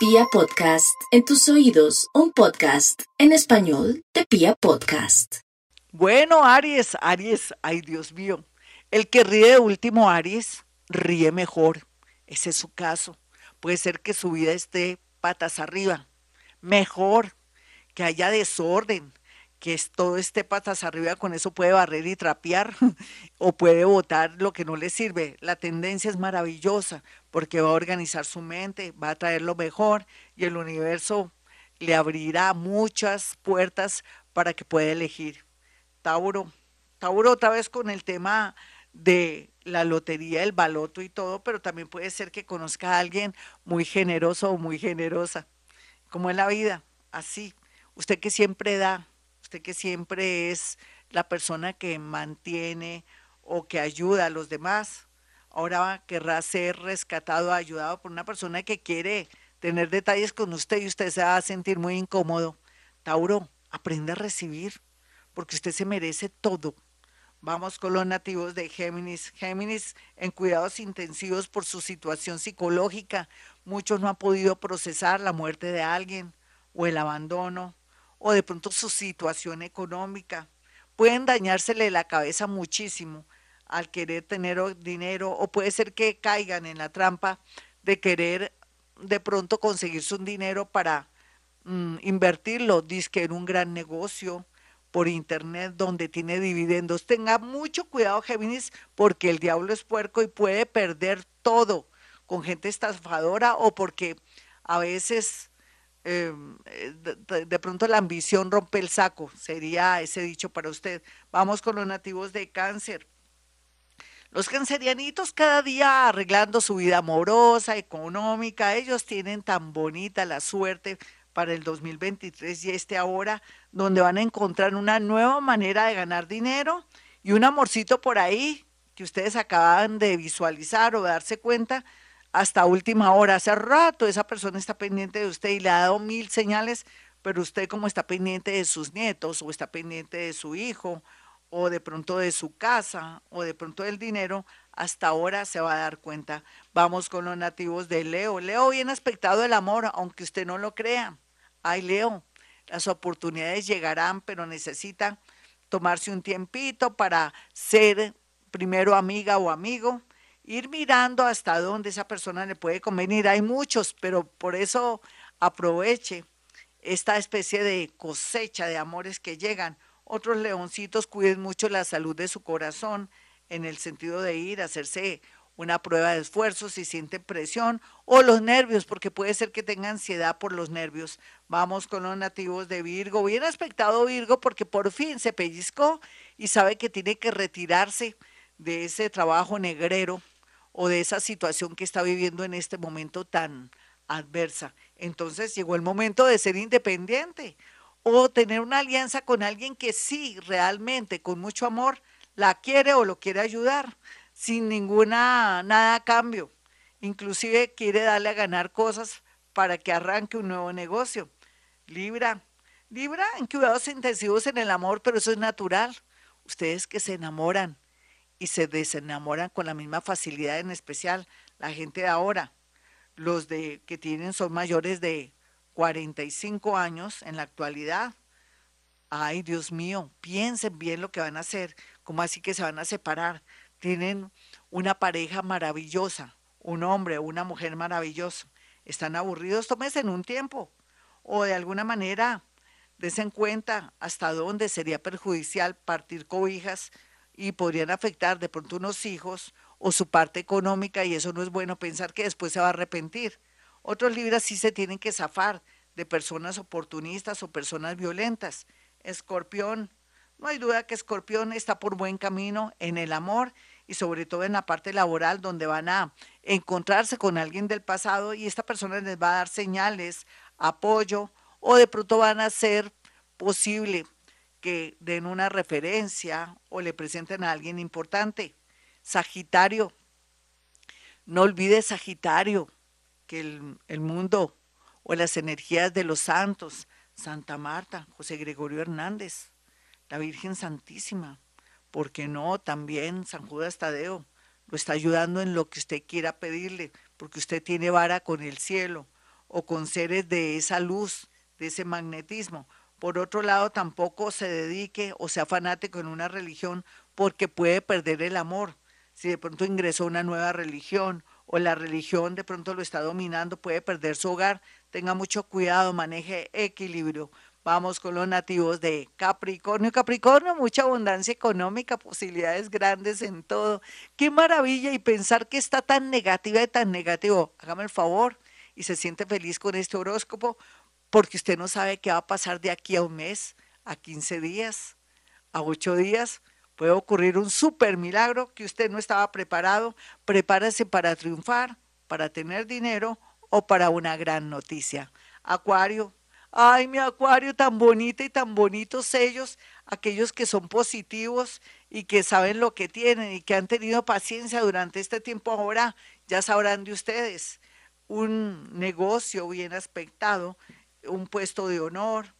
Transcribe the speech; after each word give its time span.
Pia 0.00 0.24
Podcast, 0.32 0.98
en 1.10 1.26
tus 1.26 1.46
oídos, 1.50 2.08
un 2.14 2.32
podcast 2.32 3.02
en 3.18 3.32
español 3.32 4.02
de 4.14 4.24
Pia 4.24 4.54
Podcast. 4.54 5.40
Bueno, 5.92 6.42
Aries, 6.42 6.96
Aries, 7.02 7.52
ay 7.60 7.82
Dios 7.82 8.14
mío, 8.14 8.42
el 8.90 9.10
que 9.10 9.24
ríe 9.24 9.50
de 9.50 9.58
último 9.58 10.08
Aries, 10.08 10.64
ríe 10.88 11.32
mejor. 11.32 11.86
Ese 12.26 12.48
es 12.48 12.56
su 12.56 12.72
caso. 12.72 13.18
Puede 13.60 13.76
ser 13.76 14.00
que 14.00 14.14
su 14.14 14.30
vida 14.30 14.52
esté 14.52 14.98
patas 15.20 15.58
arriba. 15.58 16.08
Mejor 16.62 17.36
que 17.92 18.02
haya 18.02 18.30
desorden, 18.30 19.12
que 19.60 19.78
todo 19.94 20.16
esté 20.16 20.42
patas 20.42 20.82
arriba, 20.82 21.16
con 21.16 21.34
eso 21.34 21.52
puede 21.52 21.72
barrer 21.72 22.06
y 22.06 22.16
trapear 22.16 22.74
o 23.38 23.52
puede 23.52 23.84
votar 23.84 24.34
lo 24.38 24.52
que 24.52 24.64
no 24.64 24.74
le 24.74 24.90
sirve. 24.90 25.36
La 25.40 25.54
tendencia 25.54 26.10
es 26.10 26.16
maravillosa 26.16 27.04
porque 27.30 27.60
va 27.60 27.68
a 27.68 27.72
organizar 27.72 28.24
su 28.24 28.40
mente, 28.40 28.92
va 28.92 29.10
a 29.10 29.14
traer 29.14 29.42
lo 29.42 29.54
mejor 29.54 30.06
y 30.34 30.46
el 30.46 30.56
universo 30.56 31.30
le 31.78 31.94
abrirá 31.94 32.54
muchas 32.54 33.36
puertas 33.42 34.02
para 34.32 34.54
que 34.54 34.64
pueda 34.64 34.90
elegir. 34.90 35.44
Tauro, 36.02 36.50
Tauro 36.98 37.30
otra 37.30 37.50
vez 37.50 37.68
con 37.68 37.90
el 37.90 38.02
tema 38.02 38.54
de 38.92 39.50
la 39.62 39.84
lotería, 39.84 40.42
el 40.42 40.52
baloto 40.52 41.02
y 41.02 41.08
todo, 41.08 41.44
pero 41.44 41.60
también 41.60 41.88
puede 41.88 42.10
ser 42.10 42.30
que 42.30 42.44
conozca 42.44 42.94
a 42.94 42.98
alguien 42.98 43.34
muy 43.64 43.84
generoso 43.84 44.50
o 44.50 44.58
muy 44.58 44.78
generosa, 44.78 45.46
como 46.08 46.30
en 46.30 46.36
la 46.36 46.46
vida, 46.46 46.82
así. 47.12 47.54
Usted 47.94 48.18
que 48.18 48.30
siempre 48.30 48.78
da, 48.78 49.08
usted 49.50 49.62
que 49.62 49.74
siempre 49.74 50.52
es 50.52 50.78
la 51.10 51.28
persona 51.28 51.72
que 51.72 51.98
mantiene 51.98 53.04
o 53.42 53.66
que 53.66 53.80
ayuda 53.80 54.26
a 54.26 54.30
los 54.30 54.48
demás, 54.48 55.08
ahora 55.50 56.04
querrá 56.06 56.40
ser 56.40 56.76
rescatado, 56.76 57.52
ayudado 57.52 58.00
por 58.00 58.12
una 58.12 58.24
persona 58.24 58.62
que 58.62 58.80
quiere 58.80 59.28
tener 59.58 59.90
detalles 59.90 60.32
con 60.32 60.52
usted 60.52 60.80
y 60.80 60.86
usted 60.86 61.10
se 61.10 61.24
va 61.24 61.36
a 61.36 61.42
sentir 61.42 61.80
muy 61.80 61.96
incómodo. 61.96 62.56
Tauro, 63.02 63.48
aprenda 63.72 64.12
a 64.12 64.16
recibir, 64.16 64.80
porque 65.34 65.56
usted 65.56 65.72
se 65.72 65.84
merece 65.84 66.28
todo. 66.28 66.76
Vamos 67.40 67.80
con 67.80 67.92
los 67.92 68.06
nativos 68.06 68.54
de 68.54 68.68
Géminis. 68.68 69.32
Géminis 69.34 69.96
en 70.14 70.30
cuidados 70.30 70.78
intensivos 70.78 71.48
por 71.48 71.64
su 71.64 71.80
situación 71.80 72.38
psicológica. 72.38 73.28
Muchos 73.64 73.98
no 73.98 74.08
han 74.08 74.14
podido 74.14 74.60
procesar 74.60 75.18
la 75.18 75.32
muerte 75.32 75.72
de 75.72 75.82
alguien 75.82 76.34
o 76.72 76.86
el 76.86 76.96
abandono 76.96 77.74
o 78.20 78.32
de 78.32 78.44
pronto 78.44 78.70
su 78.70 78.88
situación 78.88 79.62
económica. 79.62 80.48
Pueden 80.94 81.26
dañársele 81.26 81.90
la 81.90 82.04
cabeza 82.04 82.46
muchísimo 82.46 83.26
al 83.66 83.90
querer 83.90 84.22
tener 84.22 84.76
dinero 84.78 85.32
o 85.32 85.50
puede 85.50 85.70
ser 85.70 85.94
que 85.94 86.20
caigan 86.20 86.66
en 86.66 86.78
la 86.78 86.90
trampa 86.90 87.40
de 87.82 87.98
querer 87.98 88.52
de 89.00 89.18
pronto 89.18 89.58
conseguirse 89.58 90.14
un 90.14 90.24
dinero 90.24 90.66
para 90.66 91.08
mm, 91.64 91.96
invertirlo, 92.02 92.82
disque 92.82 93.24
en 93.24 93.32
un 93.32 93.46
gran 93.46 93.72
negocio 93.72 94.44
por 94.90 95.08
internet 95.08 95.74
donde 95.76 96.08
tiene 96.08 96.40
dividendos. 96.40 97.06
Tenga 97.06 97.38
mucho 97.38 97.84
cuidado, 97.84 98.20
Géminis, 98.20 98.72
porque 98.94 99.30
el 99.30 99.38
diablo 99.38 99.72
es 99.72 99.84
puerco 99.84 100.20
y 100.20 100.26
puede 100.26 100.66
perder 100.66 101.24
todo 101.42 101.88
con 102.26 102.42
gente 102.42 102.68
estafadora 102.68 103.54
o 103.54 103.74
porque 103.74 104.16
a 104.64 104.78
veces 104.78 105.49
eh, 106.04 106.32
de, 107.46 107.58
pronto 107.58 107.86
la 107.86 107.98
ambición 107.98 108.50
rompe 108.50 108.78
el 108.78 108.88
saco, 108.88 109.30
sería 109.36 110.00
ese 110.00 110.22
dicho 110.22 110.48
para 110.48 110.70
usted. 110.70 111.02
Vamos 111.30 111.60
con 111.62 111.76
los 111.76 111.86
nativos 111.86 112.32
de 112.32 112.50
cáncer. 112.50 113.06
Los 114.30 114.48
cancerianitos 114.48 115.32
cada 115.32 115.60
día 115.60 116.08
arreglando 116.08 116.60
su 116.60 116.76
vida 116.76 116.98
amorosa, 116.98 117.76
económica, 117.76 118.76
ellos 118.76 119.04
tienen 119.04 119.42
tan 119.42 119.72
bonita 119.72 120.24
la 120.24 120.40
suerte 120.40 120.98
para 121.32 121.52
el 121.52 121.64
2023 121.64 122.64
y 122.64 122.70
este 122.70 122.96
ahora, 122.96 123.42
donde 123.72 124.00
van 124.00 124.18
a 124.18 124.22
encontrar 124.22 124.74
una 124.74 125.00
nueva 125.00 125.40
manera 125.40 125.86
de 125.86 125.94
ganar 125.94 126.28
dinero 126.28 126.86
y 127.22 127.32
un 127.32 127.44
amorcito 127.44 128.00
por 128.00 128.18
ahí 128.18 128.64
que 128.94 129.02
ustedes 129.02 129.36
acaban 129.36 129.98
de 129.98 130.16
visualizar 130.16 130.94
o 130.94 131.02
darse 131.02 131.38
cuenta 131.38 131.84
hasta 132.32 132.66
última 132.66 133.12
hora. 133.12 133.36
Hace 133.36 133.54
rato 133.54 134.06
esa 134.06 134.26
persona 134.26 134.58
está 134.58 134.76
pendiente 134.78 135.20
de 135.20 135.26
usted 135.26 135.50
y 135.50 135.60
le 135.60 135.70
ha 135.70 135.80
dado 135.80 135.98
mil 135.98 136.28
señales, 136.28 136.86
pero 137.22 137.42
usted 137.42 137.68
como 137.68 137.86
está 137.86 138.06
pendiente 138.06 138.52
de 138.52 138.64
sus 138.64 138.94
nietos 138.94 139.42
o 139.42 139.50
está 139.50 139.70
pendiente 139.70 140.16
de 140.16 140.32
su 140.32 140.54
hijo 140.54 141.02
o 141.50 141.68
de 141.68 141.80
pronto 141.80 142.18
de 142.18 142.30
su 142.30 142.56
casa 142.56 143.22
o 143.28 143.42
de 143.42 143.54
pronto 143.54 143.82
del 143.82 143.98
dinero, 143.98 144.46
hasta 144.72 145.08
ahora 145.08 145.44
se 145.44 145.60
va 145.60 145.74
a 145.74 145.78
dar 145.78 145.98
cuenta. 145.98 146.44
Vamos 146.72 147.08
con 147.08 147.24
los 147.24 147.36
nativos 147.36 147.88
de 147.88 148.04
Leo. 148.04 148.38
Leo 148.38 148.70
bien 148.70 148.88
aspectado 148.88 149.44
el 149.44 149.52
amor, 149.52 149.90
aunque 149.94 150.22
usted 150.22 150.46
no 150.46 150.58
lo 150.58 150.74
crea. 150.76 151.18
Ay, 151.62 151.82
Leo, 151.82 152.22
las 152.68 152.86
oportunidades 152.86 153.66
llegarán, 153.66 154.20
pero 154.20 154.46
necesita 154.46 155.18
tomarse 155.68 156.12
un 156.12 156.22
tiempito 156.22 156.96
para 156.96 157.34
ser 157.52 158.14
primero 158.52 158.94
amiga 158.94 159.38
o 159.38 159.50
amigo 159.50 160.02
ir 160.50 160.68
mirando 160.68 161.24
hasta 161.24 161.60
dónde 161.60 161.90
esa 161.90 162.08
persona 162.08 162.44
le 162.44 162.56
puede 162.56 162.80
convenir. 162.80 163.28
Hay 163.28 163.40
muchos, 163.40 163.94
pero 164.00 164.24
por 164.24 164.56
eso 164.56 165.00
aproveche 165.38 166.24
esta 166.80 167.18
especie 167.18 167.62
de 167.62 167.88
cosecha 167.96 168.66
de 168.66 168.76
amores 168.76 169.20
que 169.20 169.38
llegan. 169.38 169.78
Otros 170.02 170.38
leoncitos 170.38 171.06
cuiden 171.06 171.40
mucho 171.40 171.68
la 171.68 171.84
salud 171.84 172.16
de 172.16 172.26
su 172.26 172.42
corazón 172.42 173.10
en 173.48 173.64
el 173.64 173.76
sentido 173.76 174.22
de 174.22 174.38
ir 174.38 174.60
a 174.60 174.64
hacerse 174.64 175.22
una 175.54 175.80
prueba 175.80 176.14
de 176.14 176.20
esfuerzo 176.20 176.68
si 176.68 176.84
sienten 176.84 177.22
presión 177.22 177.80
o 178.04 178.22
los 178.22 178.42
nervios, 178.42 178.86
porque 178.86 179.12
puede 179.12 179.34
ser 179.34 179.52
que 179.52 179.62
tenga 179.62 179.88
ansiedad 179.90 180.38
por 180.38 180.52
los 180.52 180.68
nervios. 180.68 181.20
Vamos 181.46 181.86
con 181.86 182.02
los 182.02 182.16
nativos 182.16 182.66
de 182.66 182.82
Virgo. 182.82 183.22
Bien 183.22 183.44
aspectado 183.44 184.04
Virgo 184.04 184.40
porque 184.40 184.66
por 184.66 184.90
fin 184.90 185.20
se 185.20 185.32
pellizcó 185.32 186.00
y 186.36 186.48
sabe 186.48 186.76
que 186.76 186.90
tiene 186.90 187.20
que 187.20 187.30
retirarse 187.30 188.16
de 188.58 188.86
ese 188.86 189.10
trabajo 189.10 189.60
negrero 189.60 190.20
o 190.72 190.88
de 190.88 191.00
esa 191.00 191.20
situación 191.20 191.74
que 191.74 191.84
está 191.84 192.02
viviendo 192.02 192.44
en 192.44 192.54
este 192.54 192.78
momento 192.78 193.24
tan 193.24 193.70
adversa. 194.08 194.74
Entonces 194.96 195.54
llegó 195.54 195.74
el 195.74 195.82
momento 195.82 196.26
de 196.26 196.38
ser 196.38 196.56
independiente 196.56 197.56
o 198.02 198.30
tener 198.30 198.60
una 198.60 198.78
alianza 198.78 199.22
con 199.22 199.42
alguien 199.42 199.76
que 199.76 199.92
sí, 199.92 200.38
realmente, 200.40 201.22
con 201.22 201.38
mucho 201.38 201.66
amor, 201.66 202.02
la 202.34 202.54
quiere 202.60 202.94
o 202.94 203.04
lo 203.04 203.20
quiere 203.20 203.40
ayudar, 203.40 203.96
sin 204.32 204.68
ninguna, 204.68 205.62
nada 205.62 205.96
a 205.96 206.04
cambio. 206.04 206.50
Inclusive 207.00 207.74
quiere 207.74 208.02
darle 208.02 208.30
a 208.30 208.34
ganar 208.34 208.72
cosas 208.72 209.22
para 209.52 209.78
que 209.78 209.92
arranque 209.92 210.36
un 210.36 210.48
nuevo 210.48 210.72
negocio. 210.72 211.28
Libra, 211.86 212.42
Libra 212.88 213.24
en 213.38 213.46
cuidados 213.46 213.86
intensivos 213.86 214.48
en 214.48 214.58
el 214.58 214.68
amor, 214.68 215.00
pero 215.00 215.18
eso 215.18 215.30
es 215.30 215.38
natural. 215.38 215.96
Ustedes 216.44 216.88
que 216.88 216.98
se 216.98 217.14
enamoran, 217.14 217.78
y 218.40 218.46
se 218.46 218.66
desenamoran 218.66 219.50
con 219.50 219.66
la 219.66 219.74
misma 219.74 220.00
facilidad, 220.00 220.58
en 220.58 220.70
especial 220.70 221.28
la 221.58 221.70
gente 221.72 222.00
de 222.00 222.08
ahora. 222.08 222.54
Los 223.14 223.48
de 223.48 223.82
que 223.84 223.98
tienen 223.98 224.32
son 224.32 224.50
mayores 224.50 225.00
de 225.02 225.34
45 225.74 226.78
años 226.78 227.22
en 227.22 227.36
la 227.36 227.42
actualidad. 227.42 228.14
Ay, 229.10 229.42
Dios 229.42 229.70
mío, 229.72 230.10
piensen 230.22 230.78
bien 230.78 231.02
lo 231.02 231.12
que 231.12 231.20
van 231.20 231.36
a 231.36 231.40
hacer, 231.40 231.76
como 232.02 232.22
así 232.22 232.40
que 232.40 232.54
se 232.54 232.62
van 232.62 232.78
a 232.78 232.86
separar. 232.86 233.42
Tienen 233.78 234.32
una 234.70 234.94
pareja 234.94 235.42
maravillosa, 235.42 236.38
un 236.60 236.82
hombre 236.82 237.18
o 237.18 237.22
una 237.22 237.44
mujer 237.44 237.76
maravilloso. 237.76 238.48
Están 238.86 239.16
aburridos, 239.16 239.66
tómense 239.66 240.00
en 240.00 240.08
un 240.08 240.24
tiempo. 240.24 240.72
O 241.22 241.44
de 241.44 241.52
alguna 241.52 241.84
manera, 241.84 242.42
desen 242.96 243.30
cuenta 243.30 243.92
hasta 244.00 244.32
dónde 244.32 244.70
sería 244.70 245.02
perjudicial 245.02 245.76
partir 245.76 246.26
cobijas 246.26 246.90
y 247.40 247.52
podrían 247.52 247.90
afectar 247.90 248.38
de 248.38 248.50
pronto 248.50 248.76
unos 248.76 249.06
hijos 249.06 249.54
o 249.78 249.92
su 249.92 250.06
parte 250.06 250.40
económica 250.40 251.06
y 251.06 251.14
eso 251.14 251.32
no 251.32 251.42
es 251.42 251.48
bueno 251.48 251.78
pensar 251.78 252.12
que 252.12 252.24
después 252.24 252.52
se 252.52 252.60
va 252.60 252.66
a 252.66 252.68
arrepentir. 252.68 253.40
Otros 253.80 254.14
libras 254.14 254.42
sí 254.42 254.58
se 254.58 254.72
tienen 254.72 254.98
que 254.98 255.10
zafar 255.10 255.62
de 255.96 256.04
personas 256.04 256.58
oportunistas 256.58 257.42
o 257.42 257.50
personas 257.50 257.96
violentas. 257.96 258.66
Escorpión, 259.02 259.90
no 260.36 260.48
hay 260.48 260.58
duda 260.58 260.86
que 260.86 260.94
Escorpión 260.94 261.54
está 261.54 261.78
por 261.78 261.96
buen 261.96 262.18
camino 262.18 262.74
en 262.78 262.98
el 262.98 263.10
amor 263.10 263.54
y 263.86 263.94
sobre 263.94 264.26
todo 264.26 264.44
en 264.44 264.52
la 264.52 264.66
parte 264.66 264.92
laboral 264.92 265.40
donde 265.40 265.64
van 265.64 265.88
a 265.88 266.12
encontrarse 266.42 267.16
con 267.16 267.38
alguien 267.38 267.68
del 267.68 267.80
pasado 267.80 268.34
y 268.34 268.46
esta 268.46 268.64
persona 268.66 269.00
les 269.00 269.16
va 269.16 269.30
a 269.30 269.36
dar 269.36 269.48
señales, 269.48 270.26
apoyo 270.58 271.32
o 271.58 271.76
de 271.76 271.86
pronto 271.86 272.18
van 272.18 272.38
a 272.38 272.50
ser 272.50 272.92
posible 273.38 274.04
que 274.60 274.96
den 275.00 275.26
una 275.26 275.48
referencia 275.48 276.56
o 276.68 276.80
le 276.80 276.92
presenten 276.92 277.44
a 277.44 277.52
alguien 277.52 277.78
importante. 277.78 278.56
Sagitario, 279.02 279.92
no 281.26 281.42
olvides 281.42 281.86
Sagitario, 281.86 282.68
que 283.26 283.40
el, 283.40 283.78
el, 283.88 284.00
mundo 284.00 284.56
o 285.02 285.14
las 285.14 285.36
energías 285.36 285.94
de 285.94 286.04
los 286.04 286.20
santos, 286.20 286.88
Santa 287.14 287.58
Marta, 287.58 288.06
José 288.10 288.36
Gregorio 288.36 288.80
Hernández, 288.80 289.52
la 290.08 290.18
Virgen 290.18 290.56
Santísima, 290.56 291.40
¿por 291.90 292.10
qué 292.10 292.28
no? 292.28 292.58
También 292.58 293.26
San 293.26 293.46
Judas 293.46 293.78
Tadeo 293.78 294.26
lo 294.66 294.76
está 294.76 294.92
ayudando 294.92 295.40
en 295.40 295.54
lo 295.54 295.68
que 295.68 295.80
usted 295.80 296.02
quiera 296.06 296.38
pedirle, 296.38 296.92
porque 297.16 297.38
usted 297.38 297.62
tiene 297.62 297.90
vara 297.90 298.20
con 298.20 298.42
el 298.42 298.58
cielo, 298.58 299.06
o 299.48 299.66
con 299.66 299.86
seres 299.86 300.28
de 300.28 300.56
esa 300.56 300.78
luz, 300.78 301.28
de 301.58 301.66
ese 301.66 301.84
magnetismo. 301.84 302.68
Por 303.00 303.18
otro 303.18 303.40
lado, 303.40 303.70
tampoco 303.70 304.30
se 304.30 304.46
dedique 304.46 305.14
o 305.18 305.28
sea 305.28 305.46
fanático 305.46 305.98
en 305.98 306.06
una 306.06 306.28
religión 306.28 306.84
porque 307.14 307.48
puede 307.48 307.80
perder 307.80 308.22
el 308.22 308.36
amor. 308.36 308.76
Si 309.14 309.28
de 309.28 309.38
pronto 309.38 309.64
ingresó 309.64 310.04
a 310.04 310.08
una 310.08 310.22
nueva 310.22 310.52
religión 310.52 311.24
o 311.46 311.58
la 311.58 311.74
religión 311.74 312.34
de 312.34 312.44
pronto 312.44 312.74
lo 312.74 312.82
está 312.82 313.00
dominando, 313.00 313.56
puede 313.56 313.80
perder 313.80 314.16
su 314.16 314.30
hogar. 314.30 314.60
Tenga 314.90 315.14
mucho 315.14 315.44
cuidado, 315.44 315.94
maneje 315.94 316.50
equilibrio. 316.52 317.30
Vamos 317.64 318.00
con 318.00 318.14
los 318.14 318.28
nativos 318.28 318.80
de 318.80 319.08
Capricornio. 319.16 319.92
Capricornio, 319.92 320.54
mucha 320.54 320.82
abundancia 320.82 321.32
económica, 321.32 321.98
posibilidades 321.98 322.70
grandes 322.70 323.22
en 323.22 323.42
todo. 323.42 323.80
Qué 324.16 324.30
maravilla 324.30 324.92
y 324.92 324.98
pensar 324.98 325.48
que 325.48 325.56
está 325.58 325.80
tan 325.80 326.10
negativa 326.10 326.62
y 326.62 326.68
tan 326.68 326.90
negativo. 326.92 327.54
Hágame 327.58 327.82
el 327.82 327.90
favor 327.90 328.38
y 328.74 328.82
se 328.82 328.96
siente 328.96 329.26
feliz 329.26 329.58
con 329.58 329.74
este 329.74 329.96
horóscopo 329.96 330.56
porque 331.10 331.36
usted 331.36 331.58
no 331.58 331.68
sabe 331.68 331.98
qué 331.98 332.10
va 332.10 332.18
a 332.18 332.26
pasar 332.26 332.60
de 332.60 332.70
aquí 332.70 332.96
a 332.96 333.02
un 333.02 333.16
mes, 333.16 333.56
a 333.84 333.96
15 333.96 334.40
días, 334.40 334.96
a 335.52 335.62
8 335.62 335.96
días. 335.96 336.42
Puede 336.76 336.92
ocurrir 336.92 337.36
un 337.36 337.50
super 337.50 337.96
milagro 337.96 338.54
que 338.54 338.64
usted 338.64 338.90
no 338.90 338.98
estaba 338.98 339.30
preparado. 339.32 339.94
Prepárese 340.24 340.86
para 340.86 341.14
triunfar, 341.16 341.76
para 342.06 342.30
tener 342.30 342.66
dinero 342.66 343.18
o 343.50 343.66
para 343.66 343.90
una 343.90 344.16
gran 344.16 344.48
noticia. 344.48 345.12
Acuario, 345.42 346.14
Ay, 346.52 346.88
mi 346.88 346.98
acuario 346.98 347.54
tan 347.54 347.78
bonito 347.78 348.24
y 348.24 348.28
tan 348.30 348.56
bonitos 348.56 349.14
ellos, 349.14 349.56
aquellos 349.86 350.32
que 350.32 350.46
son 350.46 350.68
positivos 350.68 351.62
y 351.88 352.04
que 352.04 352.24
saben 352.24 352.58
lo 352.58 352.74
que 352.74 352.88
tienen 352.88 353.32
y 353.32 353.40
que 353.40 353.54
han 353.54 353.68
tenido 353.68 354.04
paciencia 354.04 354.60
durante 354.60 354.98
este 354.98 355.20
tiempo 355.20 355.52
ahora, 355.52 355.94
ya 356.26 356.42
sabrán 356.42 356.82
de 356.82 356.92
ustedes. 356.92 357.60
Un 358.08 358.68
negocio 358.76 359.48
bien 359.48 359.72
aspectado, 359.72 360.58
un 361.06 361.26
puesto 361.26 361.68
de 361.68 361.80
honor, 361.80 362.34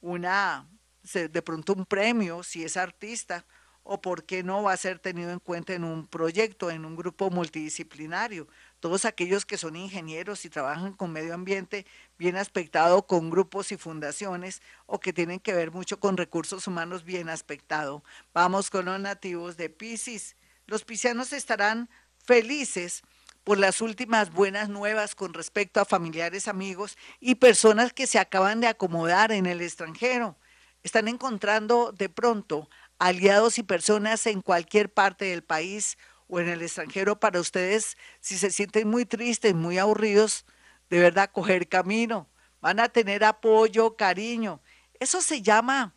una 0.00 0.68
de 1.12 1.42
pronto 1.42 1.74
un 1.74 1.84
premio 1.84 2.42
si 2.42 2.64
es 2.64 2.76
artista 2.76 3.44
o 3.82 4.00
por 4.00 4.24
qué 4.24 4.42
no 4.42 4.62
va 4.62 4.72
a 4.72 4.76
ser 4.78 4.98
tenido 4.98 5.30
en 5.30 5.38
cuenta 5.38 5.74
en 5.74 5.84
un 5.84 6.06
proyecto, 6.06 6.70
en 6.70 6.86
un 6.86 6.96
grupo 6.96 7.28
multidisciplinario 7.28 8.48
todos 8.84 9.06
aquellos 9.06 9.46
que 9.46 9.56
son 9.56 9.76
ingenieros 9.76 10.44
y 10.44 10.50
trabajan 10.50 10.92
con 10.92 11.10
medio 11.10 11.32
ambiente 11.32 11.86
bien 12.18 12.36
aspectado, 12.36 13.06
con 13.06 13.30
grupos 13.30 13.72
y 13.72 13.78
fundaciones 13.78 14.60
o 14.84 15.00
que 15.00 15.14
tienen 15.14 15.40
que 15.40 15.54
ver 15.54 15.70
mucho 15.70 15.98
con 15.98 16.18
recursos 16.18 16.66
humanos 16.66 17.02
bien 17.02 17.30
aspectado. 17.30 18.04
Vamos 18.34 18.68
con 18.68 18.84
los 18.84 19.00
nativos 19.00 19.56
de 19.56 19.70
Pisces. 19.70 20.36
Los 20.66 20.84
piscianos 20.84 21.32
estarán 21.32 21.88
felices 22.18 23.02
por 23.44 23.58
las 23.58 23.82
últimas 23.82 24.32
buenas 24.32 24.70
nuevas 24.70 25.14
con 25.14 25.34
respecto 25.34 25.80
a 25.80 25.84
familiares, 25.84 26.48
amigos 26.48 26.96
y 27.20 27.36
personas 27.36 27.92
que 27.92 28.06
se 28.06 28.18
acaban 28.18 28.60
de 28.60 28.66
acomodar 28.66 29.32
en 29.32 29.46
el 29.46 29.60
extranjero. 29.60 30.36
Están 30.82 31.08
encontrando 31.08 31.92
de 31.92 32.08
pronto 32.08 32.68
aliados 32.98 33.58
y 33.58 33.62
personas 33.62 34.26
en 34.26 34.40
cualquier 34.40 34.92
parte 34.92 35.26
del 35.26 35.44
país 35.44 35.98
o 36.26 36.40
en 36.40 36.48
el 36.48 36.62
extranjero 36.62 37.20
para 37.20 37.38
ustedes, 37.38 37.98
si 38.20 38.38
se 38.38 38.50
sienten 38.50 38.88
muy 38.88 39.04
tristes, 39.04 39.54
muy 39.54 39.78
aburridos, 39.78 40.46
de 40.88 40.98
verdad, 40.98 41.30
coger 41.30 41.68
camino. 41.68 42.28
Van 42.60 42.80
a 42.80 42.88
tener 42.88 43.24
apoyo, 43.24 43.96
cariño. 43.96 44.62
Eso 44.98 45.20
se 45.20 45.42
llama 45.42 45.94